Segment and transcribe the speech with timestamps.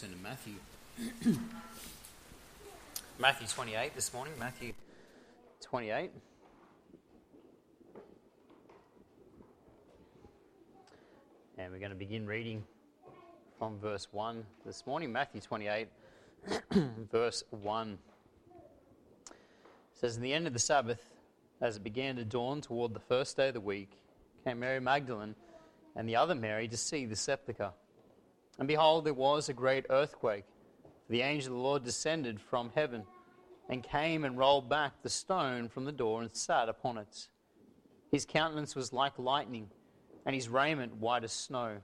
[0.00, 0.54] turn to Matthew.
[3.18, 4.32] Matthew 28 this morning.
[4.38, 4.72] Matthew
[5.60, 6.10] 28.
[11.58, 12.64] And we're going to begin reading
[13.58, 15.12] from verse 1 this morning.
[15.12, 15.88] Matthew 28,
[17.12, 17.98] verse 1.
[19.26, 19.36] It
[19.92, 21.10] says, In the end of the Sabbath,
[21.60, 23.90] as it began to dawn toward the first day of the week,
[24.44, 25.34] came Mary Magdalene
[25.94, 27.72] and the other Mary to see the sepulchre.
[28.60, 30.44] And behold, there was a great earthquake.
[31.08, 33.04] The angel of the Lord descended from heaven
[33.70, 37.28] and came and rolled back the stone from the door and sat upon it.
[38.12, 39.70] His countenance was like lightning,
[40.26, 41.78] and his raiment white as snow.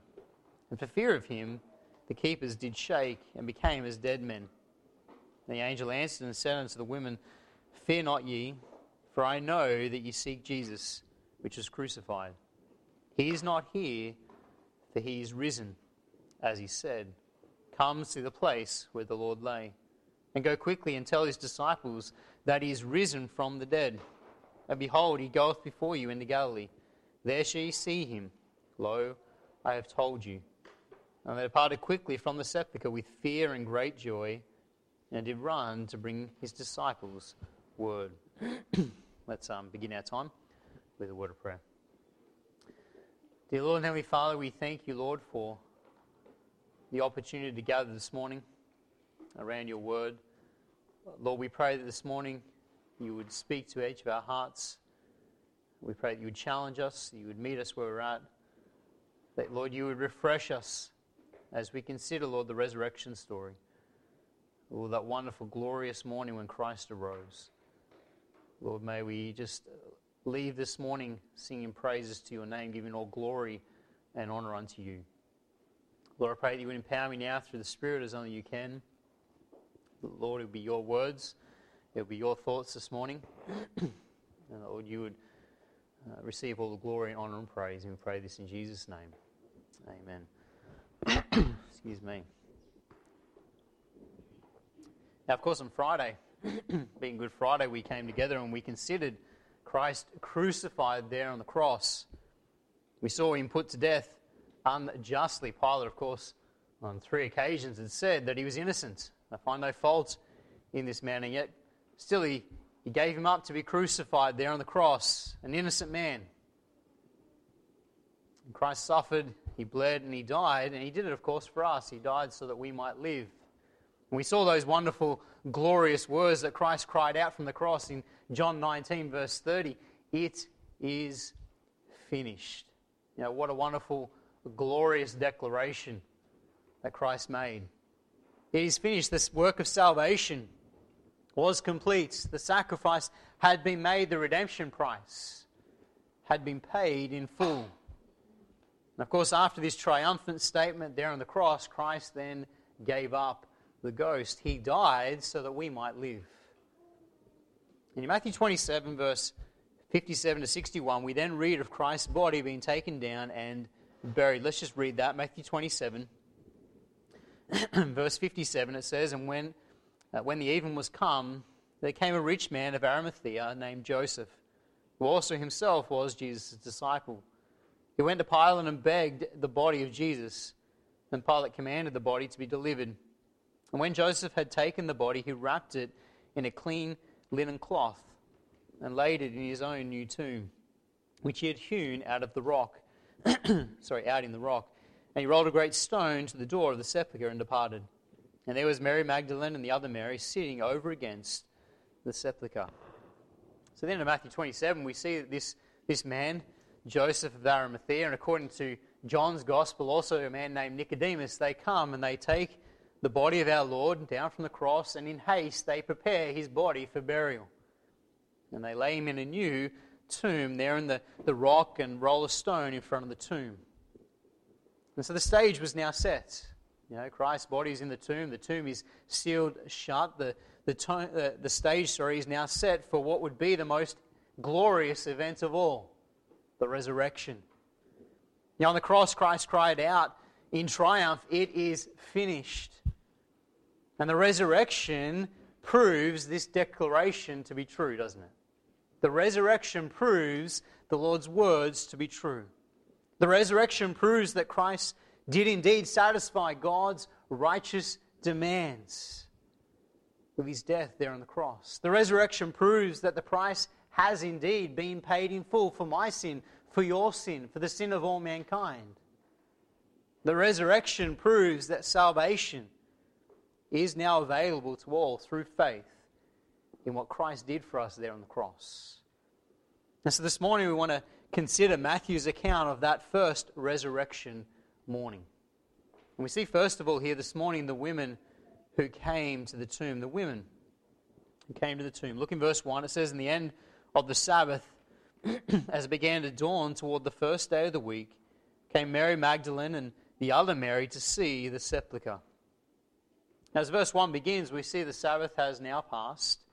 [0.69, 1.61] And for fear of him,
[2.07, 4.47] the keepers did shake and became as dead men.
[5.49, 7.17] The angel answered and said unto the women,
[7.85, 8.53] Fear not ye,
[9.15, 11.01] for I know that ye seek Jesus,
[11.39, 12.33] which was crucified.
[13.15, 14.13] He is not here,
[14.93, 15.75] for he is risen
[16.41, 17.07] as he said,
[17.77, 19.73] comes to the place where the Lord lay.
[20.35, 22.13] And go quickly and tell his disciples
[22.45, 23.99] that he is risen from the dead.
[24.69, 26.69] And behold, he goeth before you into Galilee.
[27.23, 28.31] There shall ye see him.
[28.77, 29.15] Lo,
[29.65, 30.41] I have told you.
[31.25, 34.41] And they departed quickly from the sepulchre with fear and great joy,
[35.11, 37.35] and did run to bring his disciples
[37.77, 38.11] word.
[39.27, 40.31] Let's um, begin our time
[40.99, 41.59] with a word of prayer.
[43.49, 45.57] Dear Lord and Heavenly Father, we thank you, Lord, for
[46.91, 48.41] the opportunity to gather this morning
[49.37, 50.15] around your word.
[51.21, 52.41] Lord, we pray that this morning
[52.99, 54.77] you would speak to each of our hearts.
[55.81, 58.21] We pray that you would challenge us, you would meet us where we're at.
[59.35, 60.89] That, Lord, you would refresh us
[61.53, 63.53] as we consider, Lord, the resurrection story.
[64.69, 67.51] Lord, that wonderful, glorious morning when Christ arose.
[68.59, 69.63] Lord, may we just
[70.25, 73.61] leave this morning singing praises to your name, giving all glory
[74.15, 75.01] and honor unto you.
[76.19, 78.41] Lord, I pray that you would empower me now through the Spirit as only you
[78.41, 78.81] can.
[80.01, 81.35] Lord, it will be your words,
[81.93, 83.21] it will be your thoughts this morning.
[83.77, 83.91] and
[84.63, 85.13] Lord, you would
[86.09, 87.83] uh, receive all the glory and honor and praise.
[87.83, 89.13] And we pray this in Jesus' name.
[91.07, 91.53] Amen.
[91.69, 92.23] Excuse me.
[95.27, 96.15] Now, of course, on Friday,
[96.99, 99.17] being Good Friday, we came together and we considered
[99.65, 102.05] Christ crucified there on the cross.
[103.01, 104.16] We saw him put to death
[104.67, 105.51] unjustly.
[105.51, 106.33] Pilate, of course,
[106.81, 109.11] on three occasions had said that he was innocent.
[109.31, 110.17] I find no fault
[110.73, 111.49] in this man, and yet
[111.97, 112.43] still he,
[112.83, 116.21] he gave him up to be crucified there on the cross, an innocent man.
[118.45, 121.65] And Christ suffered, he bled, and he died, and he did it, of course, for
[121.65, 121.89] us.
[121.89, 123.27] He died so that we might live.
[124.11, 128.59] We saw those wonderful, glorious words that Christ cried out from the cross in John
[128.59, 129.75] 19, verse 30
[130.13, 130.47] It
[130.79, 131.33] is
[132.09, 132.67] finished.
[133.17, 134.11] You know, what a wonderful
[134.47, 136.01] glorious declaration
[136.83, 137.63] that Christ made.
[138.53, 139.11] It is finished.
[139.11, 140.47] This work of salvation
[141.35, 142.27] was complete.
[142.31, 143.09] The sacrifice
[143.39, 145.45] had been made, the redemption price
[146.23, 147.69] had been paid in full.
[148.97, 152.45] And of course, after this triumphant statement there on the cross, Christ then
[152.85, 153.45] gave up
[153.83, 154.39] the ghost.
[154.43, 156.23] He died so that we might live.
[157.95, 159.33] In Matthew 27, verse
[159.91, 163.67] 57 to 61, we then read of Christ's body being taken down and
[164.03, 164.43] buried.
[164.43, 165.15] Let's just read that.
[165.15, 166.07] Matthew 27,
[167.73, 169.53] verse 57, it says, And when,
[170.13, 171.43] uh, when the even was come,
[171.81, 174.29] there came a rich man of Arimathea named Joseph,
[174.99, 177.23] who also himself was Jesus' disciple.
[177.95, 180.53] He went to Pilate and begged the body of Jesus.
[181.11, 182.95] And Pilate commanded the body to be delivered.
[183.71, 185.89] And when Joseph had taken the body, he wrapped it
[186.35, 186.97] in a clean
[187.31, 188.01] linen cloth
[188.81, 190.51] and laid it in his own new tomb,
[191.21, 192.79] which he had hewn out of the rock.
[193.79, 194.69] sorry, out in the rock.
[195.15, 197.83] And he rolled a great stone to the door of the sepulchre and departed.
[198.45, 201.45] And there was Mary Magdalene and the other Mary sitting over against
[202.05, 202.67] the sepulchre.
[203.75, 205.55] So then in Matthew 27, we see that this,
[205.87, 206.41] this man,
[206.87, 211.93] Joseph of Arimathea, and according to John's Gospel, also a man named Nicodemus, they come
[211.93, 212.59] and they take
[213.01, 216.47] the body of our Lord down from the cross, and in haste they prepare his
[216.47, 217.47] body for burial.
[218.51, 219.69] And they lay him in a new
[220.09, 223.57] tomb there in the, the rock and roll a stone in front of the tomb.
[224.95, 226.45] And so the stage was now set.
[226.89, 228.29] You know, Christ's body is in the tomb.
[228.29, 230.17] The tomb is sealed shut.
[230.17, 233.65] The, the, to- the, the stage, sorry, is now set for what would be the
[233.65, 233.97] most
[234.41, 235.91] glorious event of all
[236.59, 237.37] the resurrection.
[238.59, 240.15] Now, on the cross, Christ cried out
[240.51, 242.71] in triumph, It is finished.
[243.99, 245.27] And the resurrection
[245.61, 248.29] proves this declaration to be true, doesn't it?
[249.01, 252.45] The resurrection proves the Lord's words to be true.
[253.19, 254.95] The resurrection proves that Christ
[255.29, 259.27] did indeed satisfy God's righteous demands
[260.35, 261.79] with his death there on the cross.
[261.81, 266.43] The resurrection proves that the price has indeed been paid in full for my sin,
[266.71, 268.99] for your sin, for the sin of all mankind.
[270.23, 272.67] The resurrection proves that salvation
[273.71, 275.85] is now available to all through faith
[276.87, 279.01] in what Christ did for us there on the cross.
[280.05, 281.03] And so this morning we want to
[281.33, 284.45] consider Matthew's account of that first resurrection
[284.87, 285.23] morning.
[286.17, 288.17] And we see, first of all, here this morning the women
[288.77, 289.99] who came to the tomb.
[289.99, 290.45] The women
[291.49, 292.17] who came to the tomb.
[292.17, 292.85] Look in verse 1.
[292.85, 293.51] It says, In the end
[293.93, 294.63] of the Sabbath,
[295.67, 298.11] as it began to dawn toward the first day of the week,
[298.73, 302.19] came Mary Magdalene and the other Mary to see the sepulchre.
[303.53, 306.45] As verse 1 begins, we see the Sabbath has now passed.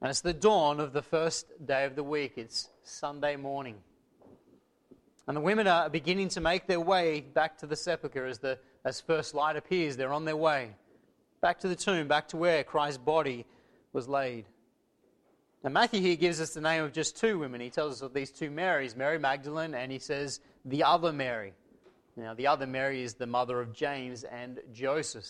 [0.00, 2.34] And it's the dawn of the first day of the week.
[2.36, 3.76] It's Sunday morning.
[5.26, 8.58] And the women are beginning to make their way back to the sepulchre as, the,
[8.84, 9.96] as first light appears.
[9.96, 10.70] They're on their way
[11.40, 13.46] back to the tomb, back to where Christ's body
[13.92, 14.46] was laid.
[15.62, 17.60] Now, Matthew here gives us the name of just two women.
[17.60, 21.52] He tells us of these two Marys, Mary Magdalene, and he says the other Mary.
[22.16, 25.26] Now, the other Mary is the mother of James and Joseph.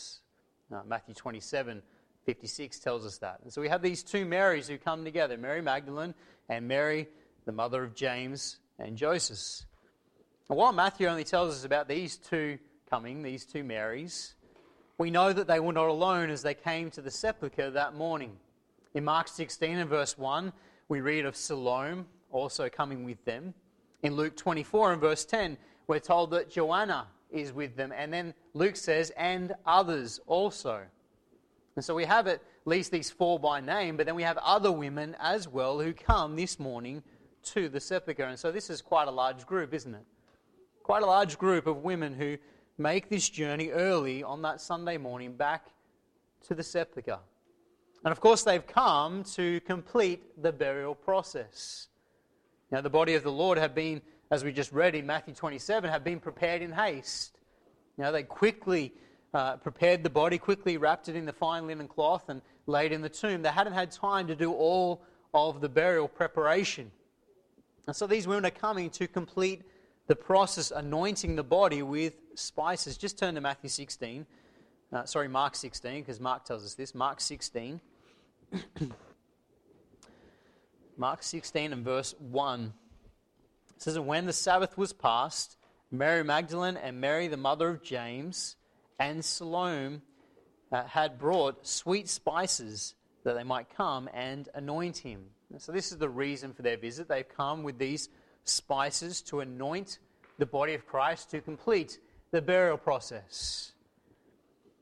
[0.70, 1.82] Now, Matthew 27
[2.28, 3.40] 56 tells us that.
[3.42, 6.12] And so we have these two Marys who come together Mary Magdalene
[6.50, 7.08] and Mary,
[7.46, 9.66] the mother of James and Joseph.
[10.50, 12.58] And while Matthew only tells us about these two
[12.90, 14.34] coming, these two Marys,
[14.98, 18.36] we know that they were not alone as they came to the sepulchre that morning.
[18.92, 20.52] In Mark 16 and verse 1,
[20.90, 23.54] we read of Salome also coming with them.
[24.02, 27.90] In Luke 24 and verse 10, we're told that Joanna is with them.
[27.90, 30.82] And then Luke says, and others also.
[31.78, 34.72] And so we have at least these four by name, but then we have other
[34.72, 37.04] women as well who come this morning
[37.52, 38.24] to the sepulchre.
[38.24, 40.04] And so this is quite a large group, isn't it?
[40.82, 42.36] Quite a large group of women who
[42.78, 45.66] make this journey early on that Sunday morning back
[46.48, 47.20] to the sepulchre.
[48.04, 51.86] And of course, they've come to complete the burial process.
[52.72, 54.02] Now, the body of the Lord had been,
[54.32, 57.38] as we just read in Matthew 27, had been prepared in haste.
[57.96, 58.94] Now, they quickly
[59.34, 63.02] uh, prepared the body, quickly wrapped it in the fine linen cloth, and laid in
[63.02, 63.42] the tomb.
[63.42, 65.02] They hadn't had time to do all
[65.34, 66.90] of the burial preparation.
[67.86, 69.62] And so these women are coming to complete
[70.06, 72.96] the process, anointing the body with spices.
[72.96, 74.26] Just turn to Matthew 16.
[74.92, 76.94] Uh, sorry, Mark 16, because Mark tells us this.
[76.94, 77.80] Mark 16.
[80.96, 82.72] Mark 16 and verse 1
[83.78, 85.56] it says, And when the Sabbath was past,
[85.92, 88.56] Mary Magdalene and Mary, the mother of James,
[88.98, 90.00] and Salome
[90.72, 95.24] uh, had brought sweet spices that they might come and anoint him.
[95.58, 97.08] So, this is the reason for their visit.
[97.08, 98.10] They've come with these
[98.44, 99.98] spices to anoint
[100.38, 101.98] the body of Christ to complete
[102.30, 103.72] the burial process.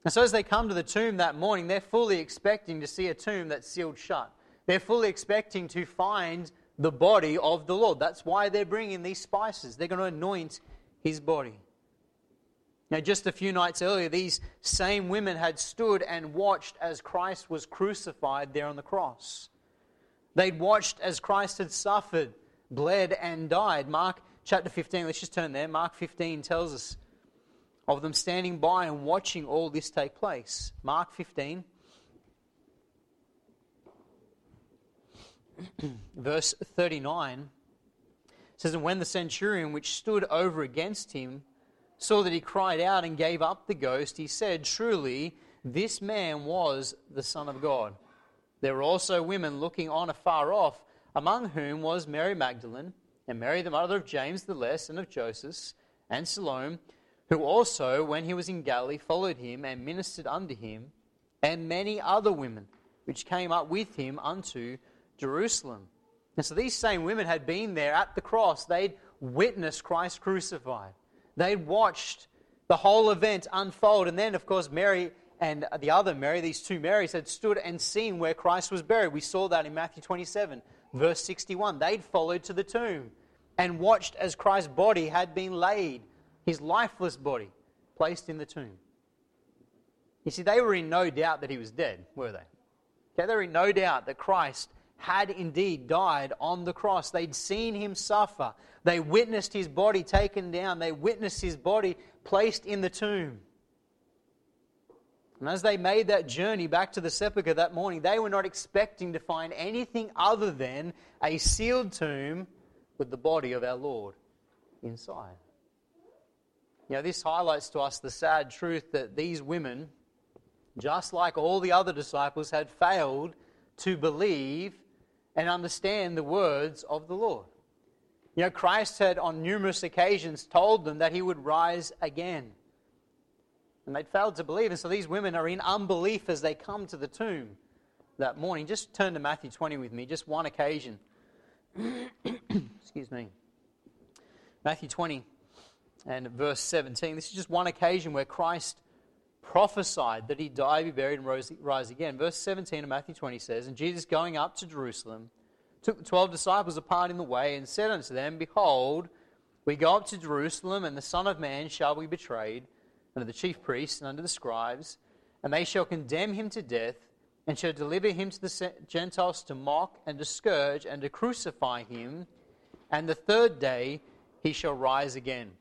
[0.04, 3.08] And so, as they come to the tomb that morning, they're fully expecting to see
[3.08, 4.32] a tomb that's sealed shut.
[4.66, 8.00] They're fully expecting to find the body of the Lord.
[8.00, 9.76] That's why they're bringing these spices.
[9.76, 10.60] They're going to anoint
[11.00, 11.54] his body.
[12.90, 17.50] Now, just a few nights earlier, these same women had stood and watched as Christ
[17.50, 19.48] was crucified there on the cross.
[20.36, 22.32] They'd watched as Christ had suffered,
[22.70, 23.88] bled, and died.
[23.88, 25.66] Mark chapter 15, let's just turn there.
[25.66, 26.96] Mark 15 tells us
[27.88, 30.72] of them standing by and watching all this take place.
[30.82, 31.64] Mark 15,
[36.16, 37.50] verse 39
[38.56, 41.42] says, And when the centurion which stood over against him,
[41.98, 45.34] saw that he cried out and gave up the ghost, he said, Truly,
[45.64, 47.94] this man was the Son of God.
[48.60, 50.80] There were also women looking on afar off,
[51.14, 52.92] among whom was Mary Magdalene,
[53.28, 55.74] and Mary the mother of James the Less and of Joseph,
[56.10, 56.78] and Salome,
[57.28, 60.92] who also, when he was in Galilee, followed him and ministered unto him,
[61.42, 62.66] and many other women,
[63.04, 64.78] which came up with him unto
[65.18, 65.88] Jerusalem.
[66.36, 68.66] And so these same women had been there at the cross.
[68.66, 70.92] They'd witnessed Christ crucified.
[71.36, 72.28] They'd watched
[72.68, 74.08] the whole event unfold.
[74.08, 77.80] And then, of course, Mary and the other Mary, these two Marys, had stood and
[77.80, 79.12] seen where Christ was buried.
[79.12, 80.62] We saw that in Matthew 27,
[80.94, 81.78] verse 61.
[81.78, 83.10] They'd followed to the tomb
[83.58, 86.02] and watched as Christ's body had been laid,
[86.44, 87.50] his lifeless body,
[87.96, 88.78] placed in the tomb.
[90.24, 92.38] You see, they were in no doubt that he was dead, were they?
[93.18, 97.10] Okay, they were in no doubt that Christ had indeed died on the cross.
[97.10, 98.54] They'd seen him suffer.
[98.84, 100.78] They witnessed his body taken down.
[100.78, 103.40] They witnessed his body placed in the tomb.
[105.38, 108.46] And as they made that journey back to the sepulchre that morning, they were not
[108.46, 112.46] expecting to find anything other than a sealed tomb
[112.96, 114.14] with the body of our Lord
[114.82, 115.36] inside.
[116.88, 119.88] You know, this highlights to us the sad truth that these women
[120.78, 123.34] just like all the other disciples had failed
[123.78, 124.74] to believe
[125.36, 127.46] and understand the words of the Lord.
[128.34, 132.52] You know, Christ had on numerous occasions told them that he would rise again.
[133.86, 134.70] And they'd failed to believe.
[134.70, 137.50] And so these women are in unbelief as they come to the tomb
[138.18, 138.66] that morning.
[138.66, 140.98] Just turn to Matthew 20 with me, just one occasion.
[142.82, 143.28] Excuse me.
[144.64, 145.22] Matthew 20
[146.06, 147.14] and verse 17.
[147.14, 148.76] This is just one occasion where Christ
[149.46, 152.18] prophesied that he'd die, be buried, and rise again.
[152.18, 155.30] Verse 17 of Matthew 20 says, And Jesus going up to Jerusalem
[155.82, 159.08] took the twelve disciples apart in the way and said unto them, Behold,
[159.64, 162.64] we go up to Jerusalem, and the Son of Man shall be betrayed
[163.14, 164.98] unto the chief priests and unto the scribes,
[165.44, 166.96] and they shall condemn him to death,
[167.46, 171.84] and shall deliver him to the Gentiles to mock and to scourge and to crucify
[171.84, 172.26] him,
[172.90, 174.00] and the third day
[174.42, 175.52] he shall rise again.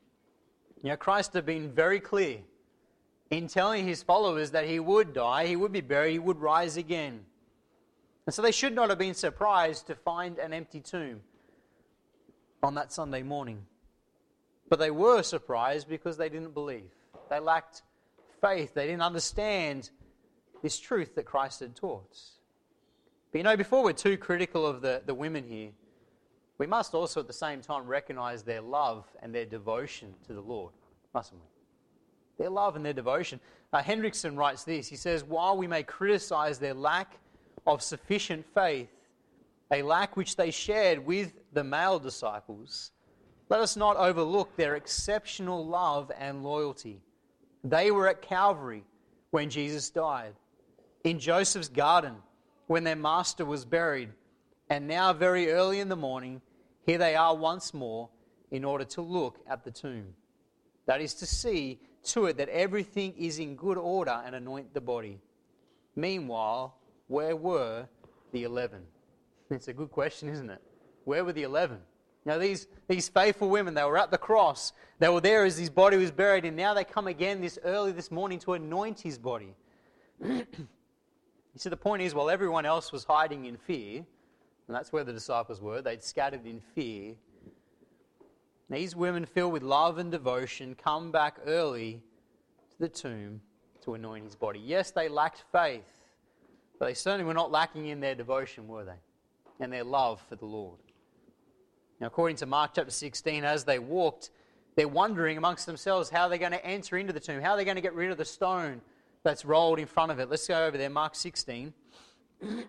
[0.82, 2.40] You Christ had been very clear
[3.36, 6.78] in telling his followers that he would die, he would be buried, he would rise
[6.78, 7.26] again.
[8.26, 11.22] And so they should not have been surprised to find an empty tomb
[12.64, 13.66] on that Sunday morning.
[14.70, 16.90] But they were surprised because they didn't believe.
[17.30, 17.82] They lacked
[18.42, 18.74] faith.
[18.74, 19.90] They didn't understand
[20.64, 22.18] this truth that Christ had taught.
[23.32, 25.72] But you know, before we're too critical of the, the women here,
[26.58, 30.42] we must also at the same time recognize their love and their devotion to the
[30.42, 30.72] Lord,
[31.14, 31.55] mustn't we?
[32.38, 33.40] Their love and their devotion.
[33.72, 37.18] Uh, Hendriksen writes this He says, While we may criticize their lack
[37.66, 38.90] of sufficient faith,
[39.72, 42.92] a lack which they shared with the male disciples,
[43.50, 47.02] let us not overlook their exceptional love and loyalty.
[47.64, 48.84] They were at Calvary
[49.32, 50.34] when Jesus died,
[51.04, 52.16] in Joseph's garden
[52.68, 54.10] when their master was buried,
[54.70, 56.42] and now, very early in the morning,
[56.86, 58.10] here they are once more
[58.52, 60.08] in order to look at the tomb.
[60.88, 64.82] That is to see to it that everything is in good order and anoint the
[64.82, 65.20] body.
[65.96, 66.76] Meanwhile,
[67.08, 67.88] where were
[68.32, 68.82] the 11?
[69.52, 70.62] It's a good question, isn't it?
[71.04, 71.78] Where were the 11?
[72.26, 74.74] Now, these, these faithful women, they were at the cross.
[74.98, 77.92] They were there as his body was buried, and now they come again this early
[77.92, 79.54] this morning to anoint his body.
[80.24, 80.48] you
[81.56, 84.04] see, the point is, while everyone else was hiding in fear,
[84.68, 87.14] and that's where the disciples were, they'd scattered in fear.
[88.70, 92.02] These women, filled with love and devotion, come back early
[92.72, 93.42] to the tomb
[93.84, 94.60] to anoint his body.
[94.60, 96.02] Yes, they lacked faith,
[96.80, 99.00] but they certainly were not lacking in their devotion, were they?
[99.60, 100.80] And their love for the Lord.
[102.00, 104.32] Now, according to Mark chapter 16, as they walked,
[104.76, 107.76] they're wondering amongst themselves how they're going to enter into the tomb, how they're going
[107.76, 108.82] to get rid of the stone
[109.24, 110.30] that's rolled in front of it.
[110.30, 111.74] Let's go over there, Mark 16.
[112.44, 112.62] I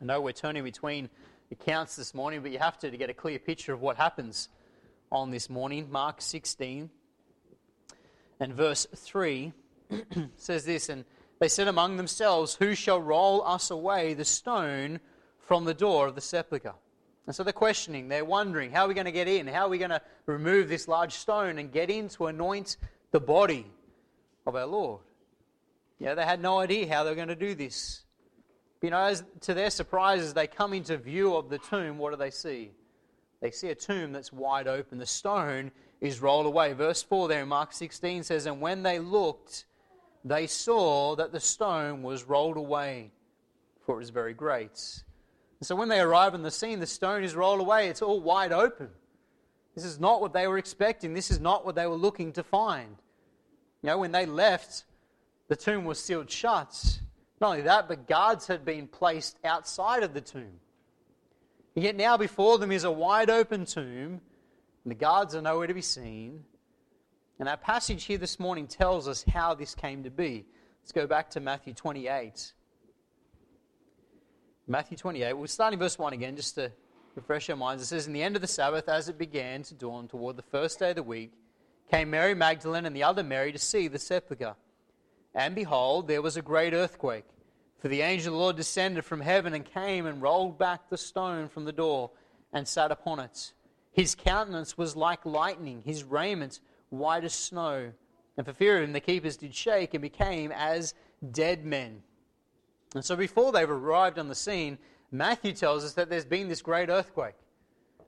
[0.00, 1.08] know we're turning between
[1.52, 4.48] accounts this morning, but you have to to get a clear picture of what happens
[5.10, 5.90] on this morning.
[5.90, 6.90] Mark 16
[8.40, 9.52] and verse 3
[10.36, 11.04] says this, and
[11.40, 15.00] they said among themselves, Who shall roll us away the stone
[15.38, 16.74] from the door of the sepulchre?
[17.28, 19.46] And so they're questioning, they're wondering, how are we going to get in?
[19.46, 22.78] How are we going to remove this large stone and get in to anoint
[23.10, 23.66] the body
[24.46, 25.02] of our Lord?
[25.98, 28.00] Yeah, they had no idea how they were going to do this.
[28.80, 32.12] You know, as, to their surprise, as they come into view of the tomb, what
[32.12, 32.70] do they see?
[33.40, 34.98] They see a tomb that's wide open.
[34.98, 36.72] The stone is rolled away.
[36.72, 39.66] Verse 4 there in Mark 16 says, And when they looked,
[40.24, 43.12] they saw that the stone was rolled away,
[43.84, 45.02] for it was very great.
[45.60, 47.88] And so when they arrive on the scene, the stone is rolled away.
[47.88, 48.88] It's all wide open.
[49.74, 51.14] This is not what they were expecting.
[51.14, 52.96] This is not what they were looking to find.
[53.82, 54.84] You know, when they left,
[55.48, 57.00] the tomb was sealed shut.
[57.40, 60.60] Not only that, but guards had been placed outside of the tomb.
[61.78, 64.20] And yet now before them is a wide open tomb,
[64.82, 66.42] and the guards are nowhere to be seen.
[67.38, 70.44] And our passage here this morning tells us how this came to be.
[70.82, 72.52] Let's go back to Matthew 28.
[74.66, 76.72] Matthew 28, we'll start in verse 1 again just to
[77.14, 77.84] refresh our minds.
[77.84, 80.42] It says, In the end of the Sabbath, as it began to dawn toward the
[80.42, 81.30] first day of the week,
[81.92, 84.56] came Mary Magdalene and the other Mary to see the sepulchre.
[85.32, 87.26] And behold, there was a great earthquake.
[87.78, 90.98] For the angel of the Lord descended from heaven and came and rolled back the
[90.98, 92.10] stone from the door
[92.52, 93.52] and sat upon it.
[93.92, 97.92] His countenance was like lightning, his raiment white as snow.
[98.36, 100.94] And for fear of him, the keepers did shake and became as
[101.32, 102.02] dead men.
[102.94, 104.78] And so before they've arrived on the scene,
[105.10, 107.34] Matthew tells us that there's been this great earthquake.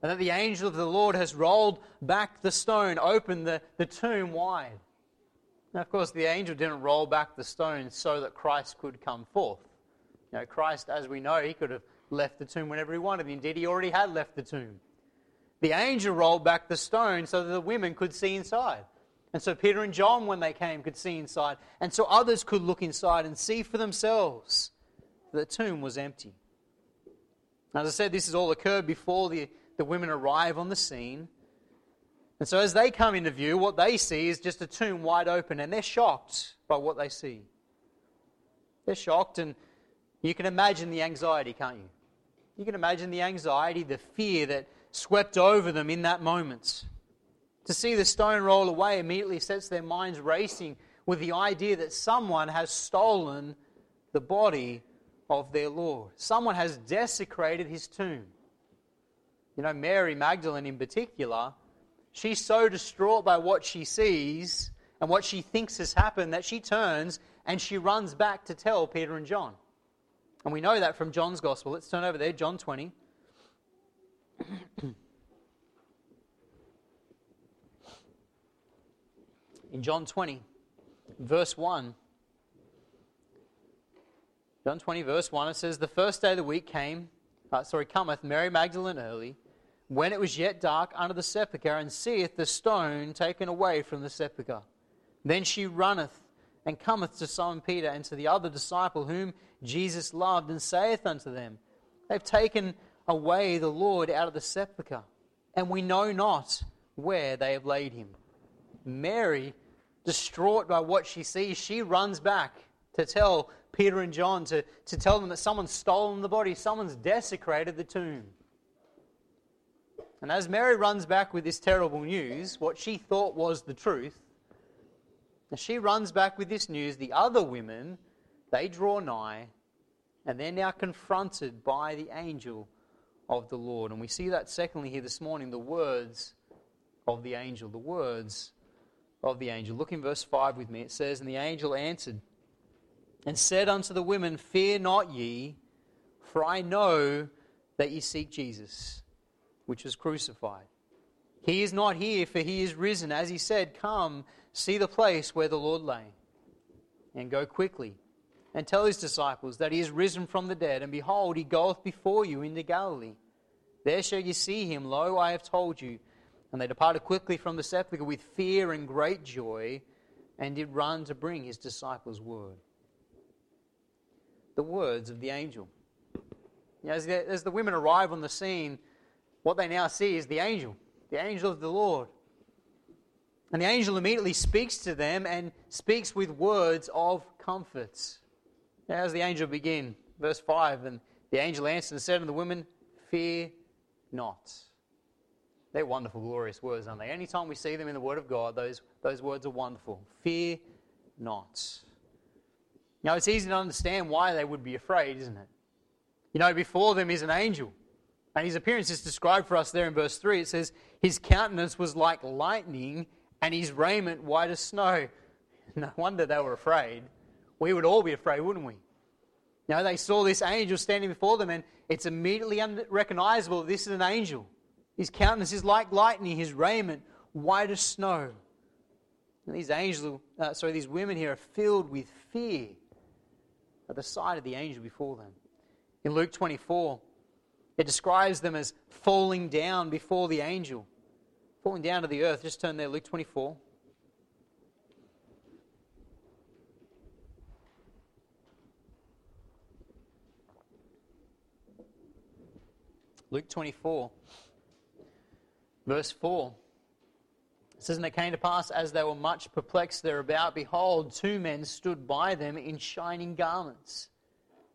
[0.01, 3.85] And that the angel of the Lord has rolled back the stone, opened the, the
[3.85, 4.79] tomb wide.
[5.73, 9.25] Now, of course, the angel didn't roll back the stone so that Christ could come
[9.33, 9.59] forth.
[10.31, 13.27] You know, Christ, as we know, he could have left the tomb whenever he wanted.
[13.27, 14.79] Indeed, he already had left the tomb.
[15.61, 18.83] The angel rolled back the stone so that the women could see inside.
[19.33, 21.57] And so Peter and John, when they came, could see inside.
[21.79, 24.71] And so others could look inside and see for themselves
[25.31, 26.33] that the tomb was empty.
[27.73, 29.47] As I said, this has all occurred before the,
[29.77, 31.29] the women arrive on the scene.
[32.41, 35.27] And so as they come into view, what they see is just a tomb wide
[35.27, 37.43] open, and they're shocked by what they see.
[38.83, 39.53] They're shocked, and
[40.23, 41.89] you can imagine the anxiety, can't you?
[42.57, 46.85] You can imagine the anxiety, the fear that swept over them in that moment.
[47.65, 51.93] To see the stone roll away immediately sets their minds racing with the idea that
[51.93, 53.55] someone has stolen
[54.13, 54.81] the body
[55.29, 56.13] of their Lord.
[56.15, 58.25] Someone has desecrated his tomb.
[59.55, 61.53] You know, Mary Magdalene in particular,
[62.11, 66.59] she's so distraught by what she sees and what she thinks has happened that she
[66.59, 69.53] turns and she runs back to tell Peter and John.
[70.43, 71.71] And we know that from John's Gospel.
[71.71, 72.91] Let's turn over there, John 20.
[79.71, 80.41] In John 20,
[81.19, 81.95] verse 1,
[84.65, 87.09] John 20, verse 1, it says, The first day of the week came,
[87.53, 89.37] uh, sorry, cometh Mary Magdalene early,
[89.91, 94.01] when it was yet dark, under the sepulchre, and seeth the stone taken away from
[94.01, 94.61] the sepulchre.
[95.25, 96.17] Then she runneth
[96.65, 101.05] and cometh to Simon Peter and to the other disciple whom Jesus loved, and saith
[101.05, 101.59] unto them,
[102.07, 102.73] They've taken
[103.05, 105.03] away the Lord out of the sepulchre,
[105.55, 106.63] and we know not
[106.95, 108.07] where they have laid him.
[108.85, 109.53] Mary,
[110.05, 112.55] distraught by what she sees, she runs back
[112.93, 116.95] to tell Peter and John, to, to tell them that someone's stolen the body, someone's
[116.95, 118.23] desecrated the tomb.
[120.21, 124.17] And as Mary runs back with this terrible news, what she thought was the truth,
[125.51, 127.97] as she runs back with this news, the other women,
[128.51, 129.47] they draw nigh,
[130.25, 132.67] and they're now confronted by the angel
[133.29, 133.91] of the Lord.
[133.91, 136.33] And we see that secondly here this morning, the words
[137.07, 137.69] of the angel.
[137.69, 138.51] The words
[139.23, 139.75] of the angel.
[139.75, 140.81] Look in verse 5 with me.
[140.81, 142.21] It says, And the angel answered
[143.25, 145.55] and said unto the women, Fear not ye,
[146.31, 147.27] for I know
[147.77, 149.00] that ye seek Jesus,
[149.65, 150.65] which was crucified.
[151.43, 153.11] He is not here, for he is risen.
[153.11, 156.05] As he said, Come, see the place where the Lord lay,
[157.15, 157.95] and go quickly,
[158.53, 161.83] and tell his disciples that he is risen from the dead, and behold, he goeth
[161.83, 163.15] before you into Galilee.
[163.83, 164.85] There shall ye see him.
[164.85, 165.99] Lo, I have told you.
[166.51, 169.81] And they departed quickly from the sepulchre with fear and great joy,
[170.37, 172.57] and did run to bring his disciples word
[174.55, 175.67] the words of the angel.
[176.87, 178.79] As, the, as the women arrive on the scene,
[179.43, 180.75] what they now see is the angel,
[181.09, 182.07] the angel of the Lord.
[183.51, 187.99] And the angel immediately speaks to them and speaks with words of comfort.
[188.87, 190.99] Now, as the angel begin, verse 5, and
[191.31, 192.65] the angel answered and said to the women,
[193.09, 193.49] Fear
[194.11, 194.53] not.
[195.73, 197.09] They're wonderful, glorious words, aren't they?
[197.09, 200.01] Anytime we see them in the Word of God, those, those words are wonderful.
[200.21, 200.57] Fear
[201.17, 201.61] not.
[203.03, 205.47] Now, it's easy to understand why they would be afraid, isn't it?
[206.33, 207.73] You know, before them is an angel.
[208.35, 210.41] And his appearance is described for us there in verse 3.
[210.41, 213.07] It says, His countenance was like lightning,
[213.41, 215.07] and his raiment white as snow.
[215.73, 217.03] No wonder they were afraid.
[217.57, 218.75] We would all be afraid, wouldn't we?
[219.69, 224.01] Know, they saw this angel standing before them, and it's immediately recognizable this is an
[224.01, 224.45] angel.
[224.97, 228.31] His countenance is like lightning, his raiment white as snow.
[229.45, 232.67] And these angels, uh, sorry, these women here are filled with fear
[233.89, 235.31] at the sight of the angel before them.
[236.03, 236.99] In Luke 24,
[237.77, 240.85] it describes them as falling down before the angel,
[241.63, 242.43] falling down to the earth.
[242.43, 243.55] Just turn there, Luke 24.
[253.33, 254.11] Luke 24,
[255.87, 256.53] verse 4.
[257.77, 261.39] It says, And it came to pass, as they were much perplexed thereabout, behold, two
[261.39, 264.09] men stood by them in shining garments.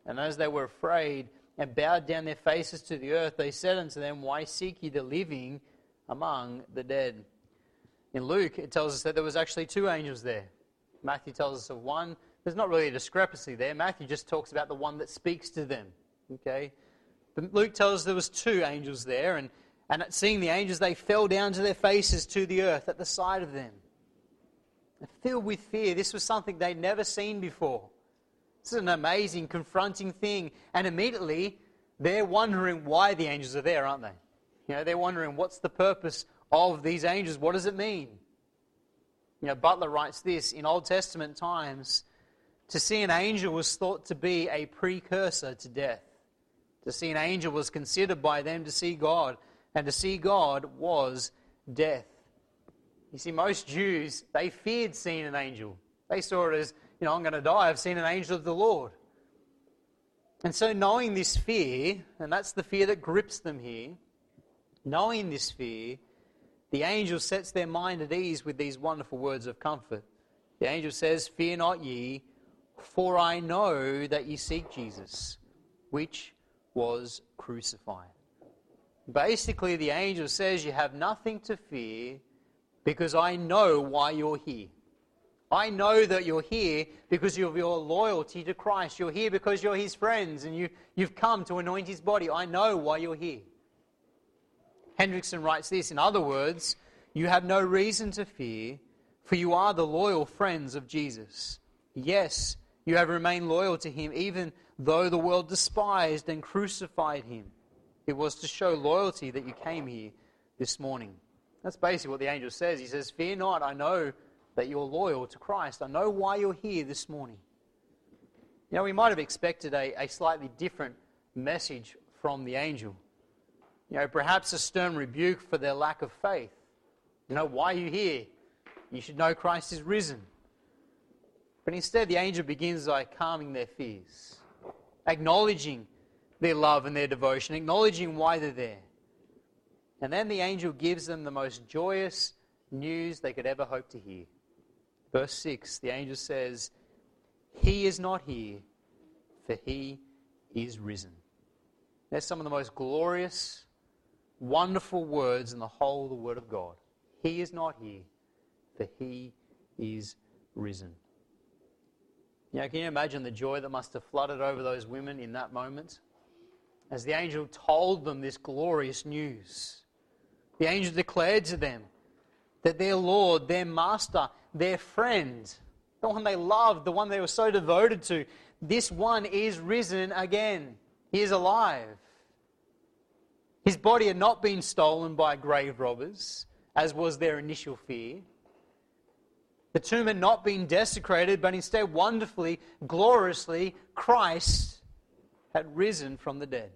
[0.06, 3.78] And as they were afraid and bowed down their faces to the earth, they said
[3.78, 5.60] unto them, Why seek ye the living
[6.08, 7.24] among the dead?
[8.14, 10.44] In Luke, it tells us that there was actually two angels there.
[11.02, 12.16] Matthew tells us of one.
[12.44, 13.74] There's not really a discrepancy there.
[13.74, 15.86] Matthew just talks about the one that speaks to them.
[16.32, 16.72] Okay?
[17.34, 19.50] But Luke tells us there was two angels there, and
[19.88, 22.98] and at seeing the angels, they fell down to their faces to the earth at
[22.98, 23.70] the sight of them.
[25.22, 27.88] Filled with fear, this was something they'd never seen before.
[28.66, 30.50] This is an amazing, confronting thing.
[30.74, 31.57] And immediately,
[32.00, 34.11] they're wondering why the angels are there, aren't they?
[34.66, 37.38] You know, they're wondering what's the purpose of these angels?
[37.38, 38.09] What does it mean?
[39.40, 42.02] You know, Butler writes this in Old Testament times
[42.70, 46.02] to see an angel was thought to be a precursor to death.
[46.87, 49.37] To see an angel was considered by them to see God
[49.76, 51.31] and to see God was
[51.72, 52.07] death.
[53.12, 55.79] You see, most Jews, they feared seeing an angel.
[56.11, 58.44] They saw it as, you know, I'm going to die, I've seen an angel of
[58.44, 58.92] the Lord.
[60.44, 63.90] And so, knowing this fear, and that's the fear that grips them here,
[64.85, 65.98] knowing this fear,
[66.70, 70.04] the angel sets their mind at ease with these wonderful words of comfort.
[70.61, 72.22] The angel says, Fear not ye,
[72.78, 75.38] for I know that ye seek Jesus,
[75.90, 76.35] which
[76.74, 78.09] was crucified.
[79.11, 82.18] Basically, the angel says, You have nothing to fear
[82.85, 84.68] because I know why you're here.
[85.50, 88.98] I know that you're here because of your loyalty to Christ.
[88.98, 92.28] You're here because you're his friends and you, you've come to anoint his body.
[92.28, 93.40] I know why you're here.
[94.98, 96.76] Hendriksen writes this in other words,
[97.12, 98.78] you have no reason to fear,
[99.24, 101.59] for you are the loyal friends of Jesus.
[101.94, 107.46] Yes, you have remained loyal to him, even though the world despised and crucified him.
[108.06, 110.11] It was to show loyalty that you came here
[110.59, 111.14] this morning.
[111.62, 112.78] That's basically what the angel says.
[112.78, 114.12] He says, Fear not, I know
[114.56, 115.82] that you're loyal to Christ.
[115.82, 117.36] I know why you're here this morning.
[118.70, 120.96] You know, we might have expected a, a slightly different
[121.34, 122.96] message from the angel.
[123.90, 126.50] You know, perhaps a stern rebuke for their lack of faith.
[127.28, 128.24] You know, why are you here?
[128.90, 130.22] You should know Christ is risen.
[131.64, 134.36] But instead, the angel begins by calming their fears,
[135.06, 135.86] acknowledging
[136.40, 138.78] their love and their devotion, acknowledging why they're there.
[140.00, 142.34] And then the angel gives them the most joyous
[142.70, 144.26] news they could ever hope to hear.
[145.16, 146.72] Verse 6, the angel says,
[147.55, 148.59] He is not here,
[149.46, 149.98] for he
[150.55, 151.12] is risen.
[152.11, 153.64] There's some of the most glorious,
[154.40, 156.74] wonderful words in the whole of the Word of God.
[157.22, 158.02] He is not here,
[158.76, 159.33] for he
[159.79, 160.16] is
[160.55, 160.92] risen.
[162.52, 165.33] You know, can you imagine the joy that must have flooded over those women in
[165.33, 166.00] that moment?
[166.90, 169.81] As the angel told them this glorious news,
[170.59, 171.85] the angel declared to them
[172.66, 175.55] that their Lord, their Master, their friend,
[176.00, 178.24] the one they loved, the one they were so devoted to,
[178.61, 180.74] this one is risen again.
[181.12, 181.87] He is alive.
[183.64, 188.16] His body had not been stolen by grave robbers, as was their initial fear.
[189.72, 194.79] The tomb had not been desecrated, but instead, wonderfully, gloriously, Christ
[195.55, 196.72] had risen from the dead.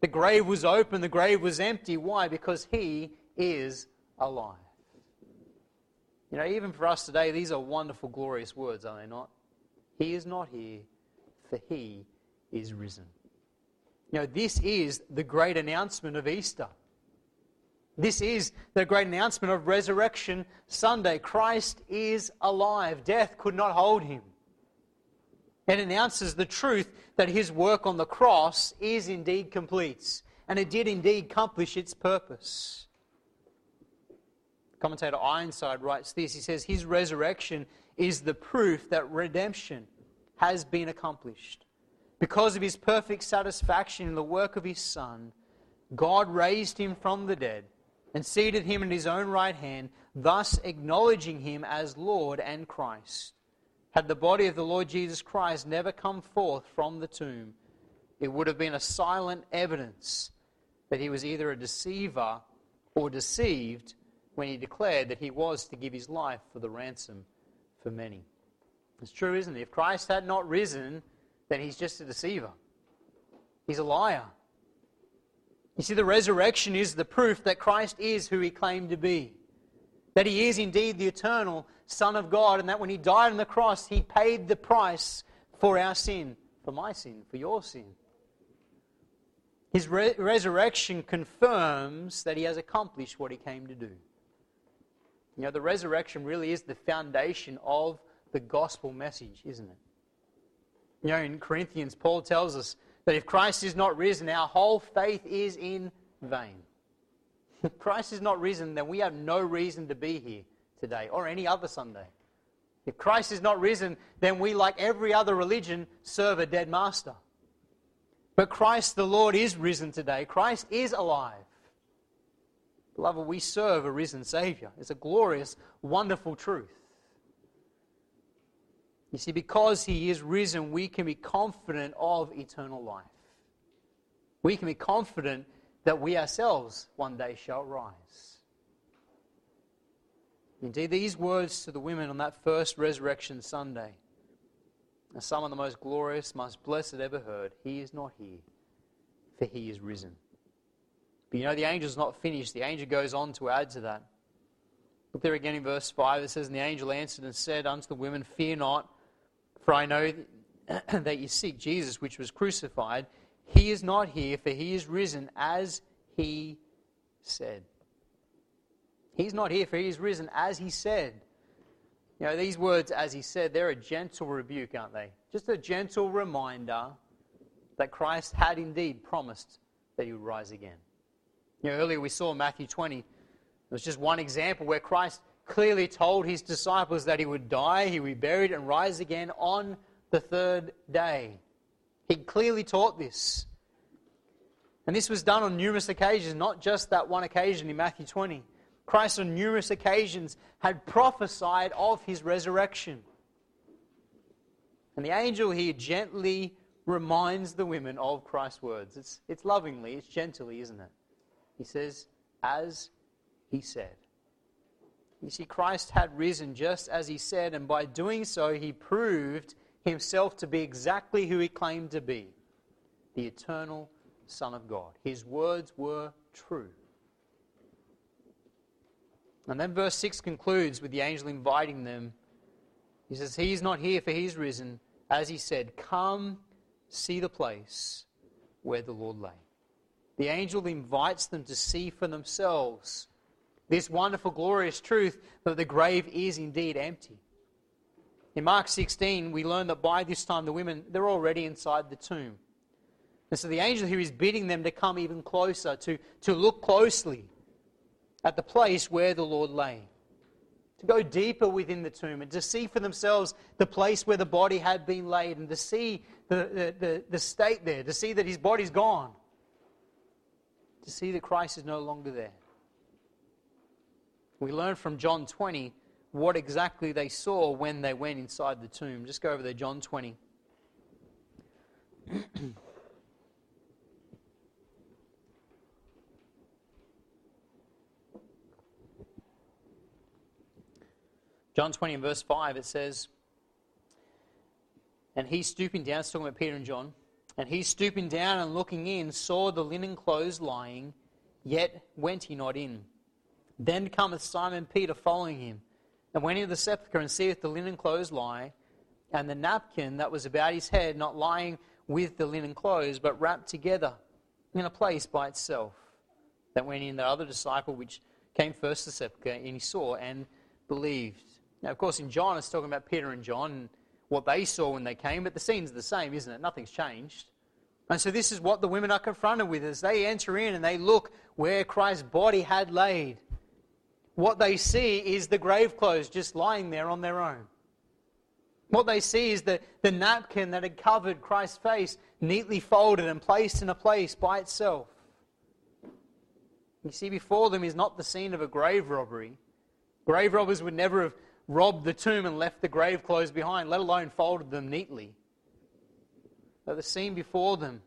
[0.00, 1.98] The grave was open, the grave was empty.
[1.98, 2.28] Why?
[2.28, 4.56] Because he is alive.
[6.30, 9.30] You know, even for us today, these are wonderful, glorious words, are they not?
[9.98, 10.80] He is not here,
[11.48, 12.04] for he
[12.52, 13.04] is risen.
[14.10, 16.68] You know, this is the great announcement of Easter.
[17.98, 21.18] This is the great announcement of Resurrection Sunday.
[21.18, 23.04] Christ is alive.
[23.04, 24.20] Death could not hold him.
[25.66, 30.70] It announces the truth that his work on the cross is indeed complete, and it
[30.70, 32.85] did indeed accomplish its purpose.
[34.80, 39.86] Commentator Ironside writes this He says, His resurrection is the proof that redemption
[40.36, 41.64] has been accomplished.
[42.18, 45.32] Because of his perfect satisfaction in the work of his Son,
[45.94, 47.64] God raised him from the dead
[48.14, 53.34] and seated him in his own right hand, thus acknowledging him as Lord and Christ.
[53.90, 57.54] Had the body of the Lord Jesus Christ never come forth from the tomb,
[58.20, 60.30] it would have been a silent evidence
[60.88, 62.40] that he was either a deceiver
[62.94, 63.94] or deceived
[64.36, 67.24] when he declared that he was to give his life for the ransom
[67.82, 68.24] for many.
[69.02, 69.60] It's true, isn't it?
[69.60, 71.02] If Christ had not risen,
[71.48, 72.50] then he's just a deceiver.
[73.66, 74.24] He's a liar.
[75.76, 79.34] You see, the resurrection is the proof that Christ is who he claimed to be.
[80.14, 83.36] That he is indeed the eternal Son of God, and that when he died on
[83.36, 85.24] the cross, he paid the price
[85.58, 87.84] for our sin, for my sin, for your sin.
[89.70, 93.90] His re- resurrection confirms that he has accomplished what he came to do.
[95.36, 98.00] You know, the resurrection really is the foundation of
[98.32, 99.76] the gospel message, isn't it?
[101.02, 104.80] You know, in Corinthians, Paul tells us that if Christ is not risen, our whole
[104.80, 106.62] faith is in vain.
[107.62, 110.42] If Christ is not risen, then we have no reason to be here
[110.80, 112.06] today or any other Sunday.
[112.86, 117.14] If Christ is not risen, then we, like every other religion, serve a dead master.
[118.36, 120.24] But Christ the Lord is risen today.
[120.24, 121.45] Christ is alive.
[122.96, 124.72] Beloved, we serve a risen Savior.
[124.80, 126.72] It's a glorious, wonderful truth.
[129.12, 133.04] You see, because he is risen, we can be confident of eternal life.
[134.42, 135.46] We can be confident
[135.84, 138.38] that we ourselves one day shall rise.
[140.62, 143.92] Indeed, these words to the women on that first resurrection Sunday
[145.14, 147.52] are some of the most glorious, most blessed ever heard.
[147.62, 148.38] He is not here,
[149.38, 150.16] for he is risen.
[151.30, 152.54] But you know, the angel's not finished.
[152.54, 154.02] The angel goes on to add to that.
[155.12, 156.22] Look there again in verse 5.
[156.22, 158.88] It says, And the angel answered and said unto the women, Fear not,
[159.64, 160.12] for I know
[160.92, 163.06] that you seek Jesus, which was crucified.
[163.46, 165.82] He is not here, for he is risen as
[166.16, 166.58] he
[167.22, 167.62] said.
[169.14, 171.14] He's not here, for he is risen as he said.
[172.20, 175.10] You know, these words, as he said, they're a gentle rebuke, aren't they?
[175.32, 176.88] Just a gentle reminder
[177.78, 179.60] that Christ had indeed promised
[179.96, 180.76] that he would rise again.
[181.62, 182.98] You know, earlier we saw Matthew 20.
[182.98, 183.04] It
[183.70, 188.00] was just one example where Christ clearly told his disciples that he would die, he
[188.00, 189.76] would be buried, and rise again on
[190.10, 191.40] the third day.
[192.08, 193.46] He clearly taught this.
[194.86, 198.44] And this was done on numerous occasions, not just that one occasion in Matthew 20.
[198.84, 203.00] Christ, on numerous occasions, had prophesied of his resurrection.
[204.96, 206.54] And the angel here gently
[206.86, 208.96] reminds the women of Christ's words.
[208.96, 210.90] It's, it's lovingly, it's gently, isn't it?
[211.58, 212.06] He says,
[212.42, 212.90] as
[213.50, 213.96] he said.
[215.22, 219.54] You see, Christ had risen just as he said, and by doing so, he proved
[219.84, 222.28] himself to be exactly who he claimed to be
[223.14, 223.90] the eternal
[224.26, 224.92] Son of God.
[225.02, 226.68] His words were true.
[229.48, 232.12] And then verse 6 concludes with the angel inviting them.
[233.08, 234.80] He says, He is not here, for he is risen.
[235.08, 236.38] As he said, Come
[236.88, 238.04] see the place
[238.62, 239.30] where the Lord lay.
[240.16, 243.08] The angel invites them to see for themselves
[243.68, 247.18] this wonderful, glorious truth that the grave is indeed empty.
[248.34, 251.96] In Mark 16, we learn that by this time the women, they're already inside the
[251.96, 252.36] tomb.
[253.30, 256.62] And so the angel here is bidding them to come even closer, to, to look
[256.62, 257.24] closely
[258.24, 259.80] at the place where the Lord lay,
[260.78, 264.26] to go deeper within the tomb and to see for themselves the place where the
[264.26, 268.12] body had been laid and to see the, the, the, the state there, to see
[268.12, 269.12] that his body's gone,
[270.86, 272.32] to see that Christ is no longer there.
[274.40, 275.74] We learn from John 20
[276.12, 279.04] what exactly they saw when they went inside the tomb.
[279.04, 280.16] Just go over there, John 20.
[291.56, 293.08] John 20 and verse 5, it says,
[295.16, 296.92] And he stooping down, talking about Peter and John,
[297.38, 300.94] and he stooping down and looking in, saw the linen clothes lying,
[301.44, 302.84] yet went he not in.
[303.58, 305.60] Then cometh Simon Peter following him,
[306.14, 308.52] and went into the sepulchre and seeth the linen clothes lie,
[309.12, 313.20] and the napkin that was about his head not lying with the linen clothes, but
[313.20, 313.92] wrapped together
[314.54, 315.72] in a place by itself.
[316.54, 318.00] That went in the other disciple which
[318.34, 320.26] came first to the sepulchre, and he saw and
[320.68, 321.22] believed.
[321.62, 323.68] Now, of course, in John, it's talking about Peter and John and
[324.08, 326.40] what they saw when they came, but the scene's the same, isn't it?
[326.40, 327.26] Nothing's changed.
[327.88, 330.64] And so, this is what the women are confronted with as they enter in and
[330.64, 333.18] they look where Christ's body had laid.
[334.16, 337.46] What they see is the grave clothes just lying there on their own.
[338.68, 343.20] What they see is the, the napkin that had covered Christ's face, neatly folded and
[343.20, 344.88] placed in a place by itself.
[346.82, 349.36] You see, before them is not the scene of a grave robbery.
[350.04, 351.14] Grave robbers would never have
[351.48, 355.14] robbed the tomb and left the grave clothes behind, let alone folded them neatly.
[356.64, 357.82] But the scene before them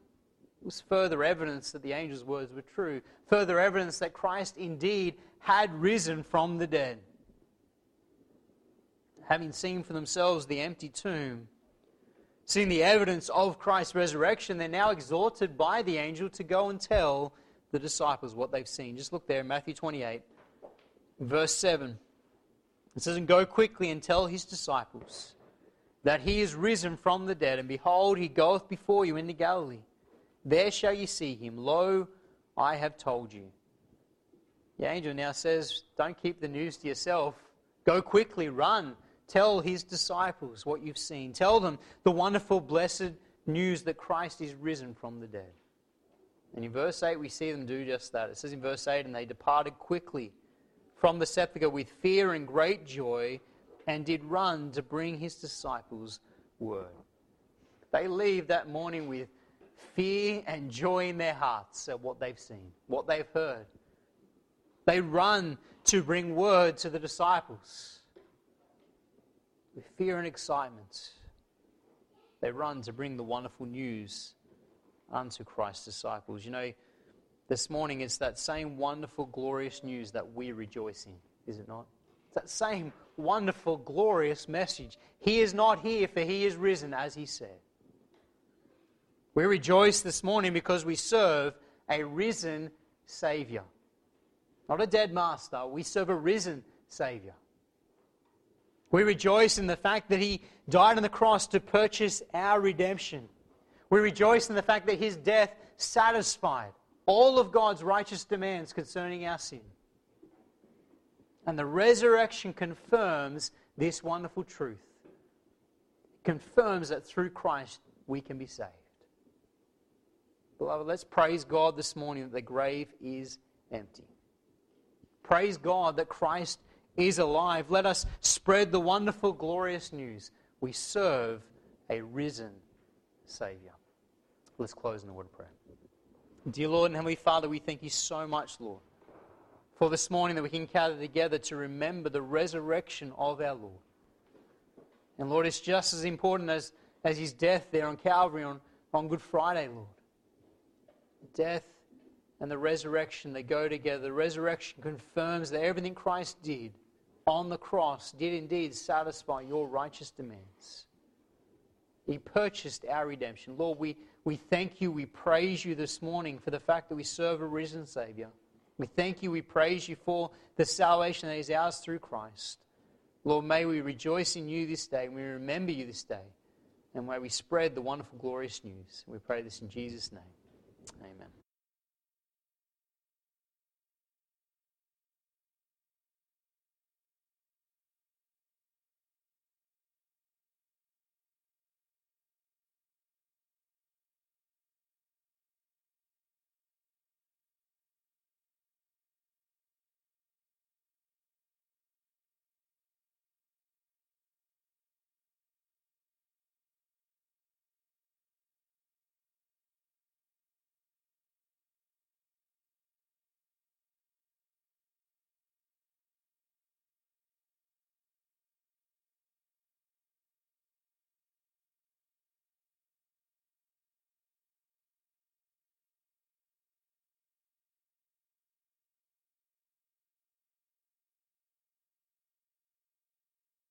[0.61, 5.73] was further evidence that the angel's words were true, further evidence that Christ indeed had
[5.73, 6.99] risen from the dead.
[9.27, 11.47] Having seen for themselves the empty tomb,
[12.45, 16.79] seeing the evidence of Christ's resurrection, they're now exhorted by the angel to go and
[16.79, 17.33] tell
[17.71, 18.97] the disciples what they've seen.
[18.97, 20.21] Just look there, Matthew 28,
[21.19, 21.99] verse 7.
[22.95, 25.33] It says, And go quickly and tell his disciples
[26.03, 29.83] that he is risen from the dead, and behold, he goeth before you into Galilee.
[30.45, 31.57] There shall you see him.
[31.57, 32.07] Lo,
[32.57, 33.51] I have told you.
[34.79, 37.35] The angel now says, Don't keep the news to yourself.
[37.85, 38.95] Go quickly, run.
[39.27, 41.33] Tell his disciples what you've seen.
[41.33, 43.11] Tell them the wonderful, blessed
[43.45, 45.51] news that Christ is risen from the dead.
[46.55, 48.29] And in verse 8, we see them do just that.
[48.29, 50.31] It says in verse 8, And they departed quickly
[50.99, 53.39] from the sepulchre with fear and great joy
[53.87, 56.19] and did run to bring his disciples
[56.59, 56.87] word.
[57.91, 59.29] They leave that morning with
[59.95, 63.65] fear and joy in their hearts at what they've seen, what they've heard.
[64.85, 67.99] They run to bring word to the disciples
[69.75, 71.11] with fear and excitement.
[72.41, 74.33] They run to bring the wonderful news
[75.11, 76.45] unto Christ's disciples.
[76.45, 76.71] You know,
[77.49, 81.13] this morning, it's that same wonderful, glorious news that we rejoice in,
[81.51, 81.87] is it not?
[82.27, 84.97] It's that same wonderful, glorious message.
[85.19, 87.57] He is not here, for he is risen, as he said.
[89.33, 91.55] We rejoice this morning because we serve
[91.89, 92.71] a risen
[93.05, 93.63] Savior.
[94.69, 95.65] Not a dead master.
[95.65, 97.33] We serve a risen Savior.
[98.91, 103.27] We rejoice in the fact that He died on the cross to purchase our redemption.
[103.89, 106.71] We rejoice in the fact that His death satisfied
[107.09, 109.61] all of God's righteous demands concerning our sin.
[111.47, 114.85] And the resurrection confirms this wonderful truth.
[115.05, 118.69] It confirms that through Christ we can be saved.
[120.59, 123.39] Beloved, let's praise God this morning that the grave is
[123.71, 124.05] empty.
[125.23, 126.59] Praise God that Christ
[126.95, 127.71] is alive.
[127.71, 130.29] Let us spread the wonderful, glorious news.
[130.61, 131.41] We serve
[131.89, 132.51] a risen
[133.25, 133.73] Savior.
[134.59, 135.49] Let's close in a word of prayer.
[136.47, 138.79] Dear Lord and Heavenly Father, we thank you so much, Lord,
[139.75, 143.81] for this morning that we can gather together to remember the resurrection of our Lord.
[145.17, 146.71] And Lord, it's just as important as,
[147.03, 148.61] as his death there on Calvary on,
[148.93, 149.89] on Good Friday, Lord.
[151.35, 151.65] Death
[152.39, 154.03] and the resurrection, they go together.
[154.03, 156.71] The resurrection confirms that everything Christ did
[157.27, 160.85] on the cross did indeed satisfy your righteous demands.
[162.09, 163.55] He purchased our redemption.
[163.55, 163.95] Lord, we,
[164.25, 167.45] we thank you, we praise you this morning for the fact that we serve a
[167.45, 168.29] risen Savior.
[168.79, 172.65] We thank you, we praise you for the salvation that is ours through Christ.
[173.25, 176.25] Lord, may we rejoice in you this day, and we remember you this day,
[176.95, 179.03] and may we spread the wonderful, glorious news.
[179.05, 180.23] We pray this in Jesus' name.
[181.01, 181.38] Amen.